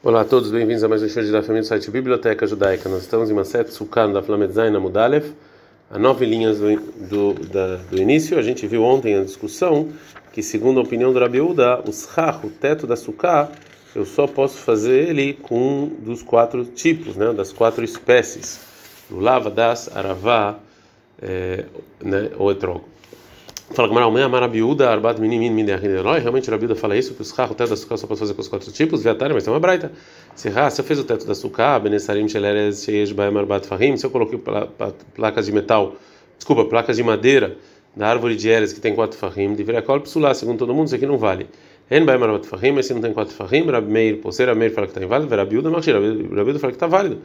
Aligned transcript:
Olá 0.00 0.20
a 0.20 0.24
todos, 0.24 0.52
bem-vindos 0.52 0.84
a 0.84 0.88
mais 0.88 1.02
um 1.02 1.08
show 1.08 1.24
da 1.24 1.42
família 1.42 1.62
do 1.62 1.66
site 1.66 1.90
Biblioteca 1.90 2.46
Judaica. 2.46 2.88
Nós 2.88 3.02
estamos 3.02 3.28
em 3.30 3.34
Maset 3.34 3.68
Sukkah 3.72 4.06
da 4.06 4.22
Flamedzaina 4.22 4.78
Mudalev, 4.78 5.32
a 5.90 5.98
nove 5.98 6.24
linhas 6.24 6.60
do, 6.60 6.76
do, 7.08 7.34
da, 7.48 7.78
do 7.90 7.98
início. 8.00 8.38
A 8.38 8.42
gente 8.42 8.64
viu 8.64 8.84
ontem 8.84 9.16
a 9.16 9.24
discussão 9.24 9.88
que, 10.32 10.40
segundo 10.40 10.78
a 10.78 10.84
opinião 10.84 11.12
do 11.12 11.18
Rabi 11.18 11.40
Uda, 11.40 11.80
o 11.84 11.92
schach, 11.92 12.46
o 12.46 12.48
teto 12.48 12.86
da 12.86 12.94
Sukkah, 12.94 13.50
eu 13.92 14.06
só 14.06 14.28
posso 14.28 14.58
fazer 14.58 15.08
ele 15.08 15.32
com 15.32 15.58
um 15.58 15.86
dos 15.88 16.22
quatro 16.22 16.64
tipos, 16.64 17.16
né, 17.16 17.32
das 17.32 17.52
quatro 17.52 17.84
espécies: 17.84 18.60
lava, 19.10 19.50
das, 19.50 19.90
aravá 19.96 20.60
é, 21.20 21.64
né, 22.00 22.30
ou 22.38 22.52
etrogo. 22.52 22.84
Fala 23.70 23.86
com 23.86 23.94
Maralmé, 23.94 24.26
Marabiúda, 24.26 24.90
Arbat 24.90 25.20
Minimin 25.20 25.50
Minerhineloi. 25.50 26.20
Realmente, 26.20 26.50
Rabiúda 26.50 26.74
fala 26.74 26.96
isso, 26.96 27.14
que 27.14 27.20
os 27.20 27.30
carros, 27.30 27.52
o 27.52 27.54
teto 27.54 27.68
da 27.68 27.76
sucá 27.76 27.98
só 27.98 28.06
pode 28.06 28.18
fazer 28.18 28.32
com 28.32 28.40
os 28.40 28.48
quatro 28.48 28.72
tipos. 28.72 29.02
Viatário, 29.02 29.34
mas 29.34 29.44
tem 29.44 29.52
uma 29.52 29.60
braita. 29.60 29.92
Se 30.34 30.48
você 30.48 30.82
fez 30.82 30.98
o 30.98 31.04
teto 31.04 31.26
da 31.26 31.34
sucá, 31.34 31.78
Benesarim, 31.78 32.26
Sheleres, 32.26 32.82
Sheish, 32.82 33.12
Baem, 33.12 33.36
Arbat 33.36 33.66
Fahim. 33.66 33.96
Se 33.98 34.06
eu 34.06 34.10
coloquei 34.10 34.40
placas 35.14 35.46
de 35.46 35.52
metal, 35.52 35.96
desculpa, 36.38 36.64
placas 36.64 36.96
de 36.96 37.02
madeira 37.02 37.56
da 37.94 38.08
árvore 38.08 38.36
de 38.36 38.48
Eres, 38.48 38.72
que 38.72 38.80
tem 38.80 38.94
quatro 38.94 39.18
Fahim, 39.18 39.54
deveria 39.54 39.82
colo 39.82 40.00
psular, 40.00 40.34
segundo 40.34 40.58
todo 40.58 40.72
mundo, 40.72 40.86
isso 40.86 40.94
aqui 40.96 41.06
não 41.06 41.18
vale. 41.18 41.46
En 41.90 42.04
Baem, 42.06 42.22
Arbat 42.22 42.46
Fahim, 42.46 42.72
mas 42.72 42.86
se 42.86 42.94
não 42.94 43.02
tem 43.02 43.12
quatro 43.12 43.34
Fahim, 43.34 43.70
Rab 43.70 43.86
Meir, 43.86 44.18
Poseira, 44.18 44.54
Meir 44.54 44.72
fala 44.72 44.86
que 44.86 44.92
está 44.92 45.04
inválido, 45.04 45.34
Rabiúda, 45.34 45.68
Machir, 45.68 45.94
Rabiúda 45.94 46.58
fala 46.58 46.72
que 46.72 46.76
está 46.76 46.86
válido. 46.86 47.18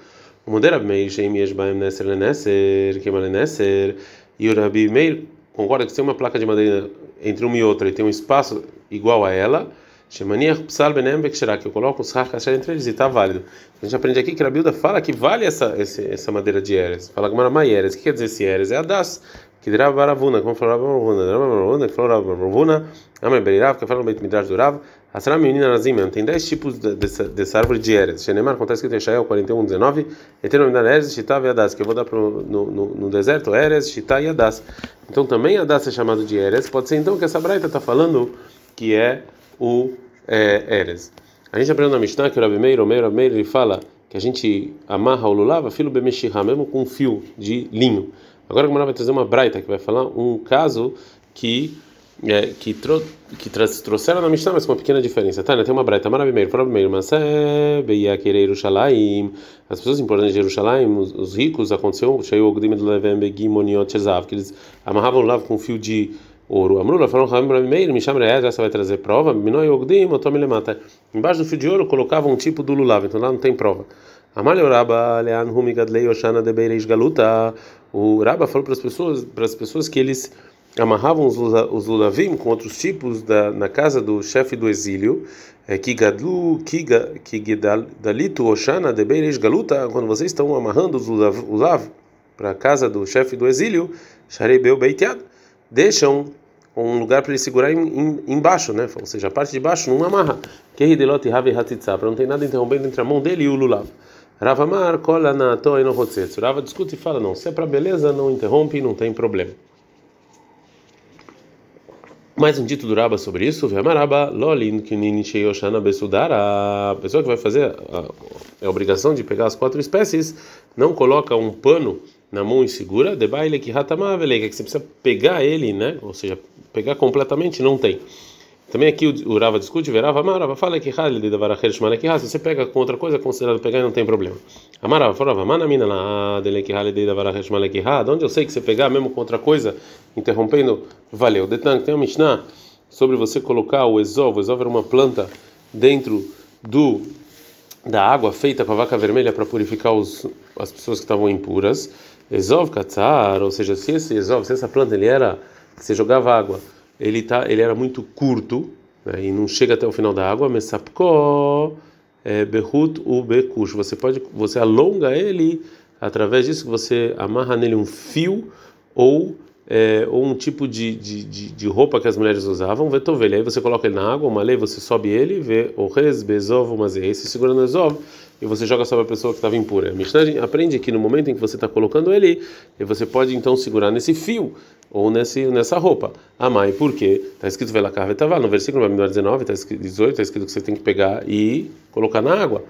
O 0.46 0.52
modelo 0.52 0.76
Rab 0.76 0.86
Meir, 0.86 1.10
Sheim, 1.10 1.38
Yesh, 1.38 1.54
Baem, 1.54 1.76
Neser, 1.76 2.06
Leneser, 2.06 3.02
Kemal, 3.02 3.22
Neser, 3.22 3.96
e 4.38 4.50
o 4.50 4.56
Rabi 4.60 4.90
Meir 4.90 5.24
concorda 5.54 5.86
que 5.86 5.92
se 5.92 5.96
tem 5.96 6.04
uma 6.04 6.16
placa 6.16 6.38
de 6.38 6.46
madeira 6.46 6.90
entre 7.24 7.46
uma 7.46 7.56
e 7.56 7.64
outra 7.64 7.88
e 7.88 7.92
tem 7.92 8.04
um 8.04 8.10
espaço 8.10 8.64
igual 8.92 9.24
a 9.24 9.32
ela, 9.32 9.72
que 10.10 11.68
eu 11.68 11.72
coloco 11.72 12.02
os 12.04 12.16
Hakashar 12.16 12.54
entre 12.54 12.72
eles 12.72 12.86
e 12.86 12.92
está 12.92 13.08
válido. 13.08 13.44
A 13.82 13.86
gente 13.86 13.96
aprende 13.96 14.20
aqui 14.20 14.36
que 14.36 14.44
a 14.44 14.50
Bilda 14.50 14.72
fala 14.72 15.02
que 15.02 15.12
vale 15.12 15.44
essa, 15.44 15.76
essa 15.80 16.32
madeira 16.32 16.62
de 16.62 16.76
Eres. 16.76 17.10
Fala 17.10 17.30
que 17.30 17.36
Maramai 17.36 17.72
Eres. 17.72 17.96
O 17.96 17.98
que 17.98 18.04
quer 18.04 18.14
dizer 18.14 18.26
esse 18.26 18.44
Eres? 18.44 18.70
É 18.70 18.78
a 18.78 18.84
Das. 18.84 19.24
Que 19.62 19.72
dirá 19.72 19.92
Baravuna, 19.92 20.42
como 20.42 20.54
falou 20.54 20.78
Baravuna, 20.78 21.88
que 21.88 21.94
falou 21.94 22.22
Baravuna, 22.22 22.86
Amar 23.22 23.42
Berirav, 23.42 23.80
que 23.80 23.88
falou 23.88 24.04
no 24.04 24.06
Beit 24.06 24.22
Midrash 24.22 24.50
do 24.50 24.58
Rav, 24.58 24.82
Asra 25.14 25.38
menina 25.38 25.70
Nazim, 25.70 25.96
tem 26.10 26.26
10 26.26 26.48
tipos 26.48 26.80
dessa, 26.80 27.26
dessa 27.26 27.60
árvore 27.60 27.78
de 27.78 27.94
Eres. 27.94 28.24
Shenemar, 28.24 28.56
acontece 28.56 28.82
que 28.82 28.90
tem 28.90 29.00
Shael 29.00 29.24
41, 29.26 29.64
19, 29.64 30.08
Eterno 30.42 30.76
Eres, 30.76 31.14
Shita 31.14 31.40
e 31.40 31.50
Adas, 31.50 31.76
que 31.76 31.84
eu 31.84 31.86
vou 31.86 31.94
dar 31.94 32.04
pro, 32.04 32.42
no, 32.42 32.66
no, 32.66 32.86
no 32.96 33.10
deserto, 33.12 33.54
Eres, 33.54 33.92
Shita 33.92 34.20
e 34.20 34.28
Adas. 34.28 34.64
Então 35.08 35.24
também 35.24 35.56
Adas 35.58 35.88
é 35.88 35.92
chamado 35.92 36.26
de 36.26 36.36
Eres. 36.36 36.68
Pode 36.68 36.90
ser 36.90 36.96
então 36.96 37.16
que 37.16 37.24
essa 37.24 37.40
braita 37.40 37.68
está 37.68 37.80
falando 37.80 38.32
que 38.76 38.96
é 38.96 39.22
o 39.60 39.92
é, 40.28 40.80
Eres. 40.80 41.12
A 41.52 41.60
gente 41.60 41.72
aprendeu 41.72 41.94
na 41.94 42.00
Mishnah 42.00 42.32
que 42.32 42.40
o 42.40 42.42
Rabi 42.42 42.58
Meir, 42.58 42.80
o 42.80 42.86
Meir, 42.88 43.06
o 43.06 43.12
Meir, 43.12 43.34
ele 43.34 43.44
fala 43.44 43.82
que 44.10 44.18
a 44.18 44.20
gente 44.20 44.74
amarra 44.88 45.30
o 45.30 45.34
lulava, 45.34 45.70
filo 45.70 45.92
bemeshihá, 45.92 46.44
mesmo 46.44 46.66
com 46.66 46.82
um 46.82 46.86
fio 46.88 47.22
de 47.38 47.70
linho. 47.72 48.10
Agora 48.50 48.66
a 48.66 48.68
Gemara 48.68 48.86
vai 48.86 48.94
trazer 48.96 49.12
uma 49.12 49.26
braita 49.26 49.62
que 49.62 49.68
vai 49.68 49.78
falar 49.78 50.08
um 50.08 50.40
caso 50.40 50.96
que 51.36 51.78
é, 52.26 52.48
que, 52.48 52.74
tro, 52.74 53.04
que 53.38 53.50
trouxeram 53.50 54.22
na 54.22 54.30
Mishnah, 54.30 54.54
mas 54.54 54.66
com 54.66 54.72
uma 54.72 54.78
pequena 54.78 55.02
diferença. 55.02 55.44
Tá, 55.44 55.56
né? 55.56 55.64
Tem 55.64 55.74
uma 55.74 55.84
braita 55.84 56.10
maravilhosa, 56.10 56.50
primeiro, 56.50 56.90
mas 56.90 57.12
é 57.12 57.82
beia 57.82 58.18
querer 58.18 58.42
Yerushalayim. 58.42 59.34
As 59.70 59.80
pessoas 59.80 60.00
importantes 60.00 60.34
de 60.34 60.40
Jerusalém, 60.40 60.88
os, 60.98 61.14
os 61.14 61.36
ricos, 61.36 61.72
aconteceu, 61.72 62.22
cheio 62.24 62.48
o 62.48 62.54
Gdim 62.54 62.76
do 62.76 62.86
Levem 62.86 63.18
Begimoniot 63.18 63.92
Chezav, 63.92 64.26
que 64.26 64.36
eles 64.36 64.54
amarravam 64.86 65.22
o 65.22 65.26
lavo 65.26 65.46
com 65.46 65.56
um 65.56 65.60
fio 65.60 65.78
de 65.78 66.12
ouro. 66.48 66.80
Amrula 66.80 67.08
Ramim 67.08 67.50
Rabi 67.50 67.68
Meir, 67.68 67.92
me 67.92 68.00
chama 68.00 68.20
você 68.42 68.62
vai 68.62 68.70
trazer 68.70 68.98
prova. 68.98 69.34
Minoi 69.34 69.68
Ogdim, 69.70 70.06
Otome 70.06 70.40
Lemata. 70.40 70.80
Embaixo 71.14 71.44
do 71.44 71.46
fio 71.46 71.58
de 71.58 71.68
ouro 71.68 71.88
colocavam 71.88 72.32
um 72.32 72.38
tipo 72.38 72.64
do 72.64 72.74
lulav, 72.74 73.06
então 73.06 73.20
lá 73.20 73.32
não 73.32 73.40
tem 73.40 73.54
prova. 73.54 73.86
Amalio 74.36 74.68
Raba 74.68 75.22
Lean 75.22 75.46
Humi 75.46 75.74
Gadlei 75.74 76.08
Oshana 76.08 76.42
de 76.42 76.54
Beireish 76.54 76.86
Galuta. 76.86 77.54
O 77.92 78.24
Raba 78.24 78.48
falou 78.48 78.64
para 78.64 78.74
as 78.74 78.80
pessoas, 78.80 79.24
para 79.24 79.46
as 79.46 79.54
pessoas 79.54 79.88
que 79.88 80.00
eles 80.00 80.32
amarravam 80.78 81.28
os, 81.28 81.38
os 81.38 81.88
lulavim 81.88 82.36
com 82.36 82.50
outros 82.50 82.78
tipos 82.78 83.22
da, 83.22 83.52
na 83.52 83.70
casa 83.70 84.02
do 84.02 84.22
chefe 84.24 84.56
do 84.56 84.70
exílio, 84.70 85.26
que 85.82 85.94
gadlu, 85.94 86.60
que 86.64 86.86
oshana 88.42 88.92
de 88.92 89.06
beirej 89.06 89.38
galuta, 89.38 89.88
quando 89.92 90.08
vocês 90.08 90.32
estão 90.32 90.54
amarrando 90.56 90.98
os 90.98 91.08
lulav 91.08 91.90
para 92.36 92.52
a 92.52 92.56
casa 92.56 92.90
do 92.90 93.06
chefe 93.06 93.36
do 93.36 93.48
exílio, 93.48 93.92
sharebeu 94.28 94.78
beitiad, 94.78 95.20
deixam 95.70 96.26
um 96.76 97.00
lugar 97.00 97.22
para 97.22 97.32
ele 97.32 97.38
segurar 97.38 97.72
em, 97.72 97.78
em, 97.78 98.24
embaixo, 98.28 98.74
né? 98.74 98.90
Ou 99.00 99.06
seja, 99.06 99.28
a 99.28 99.32
parte 99.32 99.52
de 99.52 99.60
baixo 99.60 99.92
não 99.92 100.04
amarra. 100.04 100.40
Que 100.76 100.84
have 101.32 101.54
para 101.54 102.08
não 102.08 102.16
tem 102.16 102.26
nada 102.26 102.44
interrompendo 102.44 102.88
entre 102.88 103.00
a 103.00 103.04
mão 103.04 103.22
dele 103.22 103.44
e 103.44 103.48
o 103.48 103.56
lulav. 103.56 103.86
Ravamar 104.42 104.98
kola 104.98 105.34
na 105.34 105.56
toa 105.56 105.82
no 105.84 105.94
Rava 106.42 106.62
discute 106.62 106.96
e 106.96 106.98
fala 106.98 107.20
não, 107.20 107.36
se 107.36 107.48
é 107.48 107.52
para 107.52 107.66
beleza 107.66 108.12
não 108.12 108.32
interrompe, 108.32 108.82
não 108.82 108.96
tem 108.96 109.14
problema. 109.14 109.52
Mais 112.36 112.58
um 112.58 112.66
dito 112.66 112.88
do 112.88 112.96
Raba 112.96 113.16
sobre 113.20 113.46
isso, 113.46 113.68
Vemaraba, 113.68 114.28
Lolin, 114.32 114.80
Kinin, 114.80 115.24
Sheyoshana, 115.24 115.80
Besudara. 115.80 116.36
A 116.92 116.96
pessoa 116.96 117.22
que 117.22 117.28
vai 117.28 117.38
fazer 117.38 117.66
a, 117.66 118.66
a, 118.66 118.70
obrigação 118.70 119.14
de 119.14 119.24
pegar 119.24 119.46
as 119.46 119.56
quatro 119.56 119.80
espécies, 119.80 120.36
não 120.76 120.94
coloca 120.94 121.36
um 121.36 121.52
pano 121.52 122.00
na 122.32 122.44
mão 122.44 122.64
e 122.64 122.68
segura, 122.68 123.16
de 123.16 123.28
baile 123.28 123.60
que 123.60 123.70
que 124.50 124.56
você 124.56 124.64
precisa 124.64 124.84
pegar 125.04 125.44
ele, 125.44 125.74
né? 125.74 126.00
Ou 126.02 126.12
seja, 126.12 126.40
pegar 126.74 126.96
completamente, 126.96 127.62
não 127.62 127.78
tem. 127.78 128.00
Também 128.72 128.88
aqui 128.88 129.06
o, 129.06 129.38
Rava 129.38 129.60
discute, 129.60 129.92
verava, 129.92 130.20
Amarava, 130.22 130.56
fala 130.56 130.80
que 130.80 130.90
Halil 130.90 131.30
da 131.30 131.38
Varachel 131.38 131.72
Shmala 131.72 131.96
que 131.96 132.08
se 132.20 132.28
você 132.28 132.40
pega 132.40 132.66
com 132.66 132.80
outra 132.80 132.98
coisa, 132.98 133.18
é 133.18 133.20
considerado 133.20 133.60
pegar 133.60 133.80
e 133.80 133.84
não 133.84 133.92
tem 133.92 134.06
problema. 134.06 134.36
Amarava, 134.82 135.14
falava, 135.14 135.46
Manamina 135.46 135.86
lá, 135.86 136.42
dele 136.42 136.64
que 136.64 136.74
Halil 136.74 137.06
da 137.06 137.14
Varachel 137.14 137.44
Shmala 137.44 137.70
que 137.70 137.84
onde 138.08 138.26
eu 138.26 138.30
sei 138.30 138.46
que 138.46 138.52
você 138.52 138.62
pegar 138.62 138.90
mesmo 138.90 139.12
com 139.12 139.20
outra 139.20 139.38
coisa, 139.38 139.76
interrompendo, 140.18 140.84
valeu. 141.12 141.46
Detan, 141.46 141.82
tem 141.82 141.94
uma 141.94 142.02
Mishnah 142.02 142.44
sobre 142.90 143.16
você 143.16 143.40
colocar 143.40 143.86
o 143.86 144.00
Ezov, 144.00 144.38
o 144.38 144.40
Ezov 144.40 144.62
era 144.62 144.70
uma 144.70 144.84
planta 144.84 145.30
dentro 145.72 146.26
do 146.62 147.02
da 147.86 148.06
água 148.06 148.32
feita 148.32 148.64
para 148.64 148.76
vaca 148.76 148.98
vermelha 148.98 149.34
para 149.34 149.46
purificar 149.46 149.94
os, 149.94 150.26
as 150.58 150.72
pessoas 150.72 151.00
que 151.00 151.06
estavam 151.06 151.30
impuras. 151.30 151.92
Ezov 152.32 152.72
katzar, 152.72 153.42
ou 153.42 153.52
seja, 153.52 153.76
se 153.76 153.92
esse 153.92 154.16
Ezov, 154.16 154.46
se 154.46 154.54
essa 154.54 154.68
planta 154.68 154.96
ele 154.96 155.06
era 155.06 155.38
que 155.76 155.84
você 155.84 155.94
jogava 155.94 156.34
água 156.34 156.60
ele 157.00 157.22
tá, 157.22 157.46
ele 157.50 157.62
era 157.62 157.76
muito 157.76 158.04
curto 158.04 158.70
né, 159.06 159.26
e 159.26 159.32
não 159.32 159.48
chega 159.48 159.74
até 159.74 159.86
o 159.88 159.92
final 159.92 160.14
da 160.14 160.30
água. 160.30 160.50
Mesapko 160.50 161.78
é, 162.24 162.46
behut 162.46 163.02
u 163.06 163.24
bekush. 163.24 163.74
Você 163.74 163.96
pode, 163.96 164.22
você 164.34 164.60
alonga 164.60 165.16
ele 165.16 165.62
através 166.00 166.46
disso 166.46 166.66
você 166.68 167.14
amarra 167.18 167.56
nele 167.56 167.76
um 167.76 167.86
fio 167.86 168.52
ou 168.94 169.36
é, 169.68 170.06
ou 170.10 170.26
um 170.26 170.36
tipo 170.36 170.68
de, 170.68 170.94
de, 170.96 171.24
de, 171.24 171.52
de, 171.52 171.68
roupa 171.68 172.00
que 172.00 172.08
as 172.08 172.18
mulheres 172.18 172.44
usavam, 172.44 172.90
vetovelha. 172.90 173.38
Aí 173.38 173.44
você 173.44 173.62
coloca 173.62 173.88
ele 173.88 173.96
na 173.96 174.14
água, 174.14 174.28
uma 174.28 174.44
lei, 174.44 174.58
você 174.58 174.82
sobe 174.82 175.10
ele, 175.10 175.40
vê 175.40 175.72
o 175.78 175.88
res, 175.88 176.22
bezov, 176.22 176.78
mas 176.78 176.98
aí 176.98 177.16
você 177.16 177.28
segura 177.28 177.54
no 177.54 177.62
e 178.42 178.46
você 178.46 178.66
joga 178.66 178.86
sobre 178.86 179.06
a 179.06 179.08
pessoa 179.08 179.34
que 179.34 179.38
estava 179.38 179.56
impura. 179.56 179.92
A 179.92 179.94
Mishnah 179.94 180.44
aprende 180.44 180.80
que 180.80 180.92
no 180.92 181.00
momento 181.00 181.30
em 181.30 181.34
que 181.34 181.40
você 181.40 181.56
está 181.56 181.68
colocando 181.68 182.14
ele, 182.14 182.42
você 182.80 183.06
pode 183.06 183.36
então 183.36 183.56
segurar 183.56 183.92
nesse 183.92 184.14
fio 184.14 184.54
ou 184.92 185.10
nesse, 185.10 185.46
nessa 185.48 185.78
roupa. 185.78 186.12
Amai, 186.38 186.72
por 186.72 186.94
quê? 186.94 187.22
Está 187.36 187.48
escrito 187.48 187.74
Vetavá, 187.74 188.40
no 188.40 188.48
versículo 188.48 188.88
19, 188.88 189.44
está 189.44 189.54
escrito 189.54 189.82
18, 189.82 190.12
está 190.12 190.22
escrito 190.22 190.46
que 190.46 190.52
você 190.52 190.62
tem 190.62 190.76
que 190.76 190.82
pegar 190.82 191.24
e 191.28 191.72
colocar 191.92 192.22
na 192.22 192.34
água. 192.34 192.64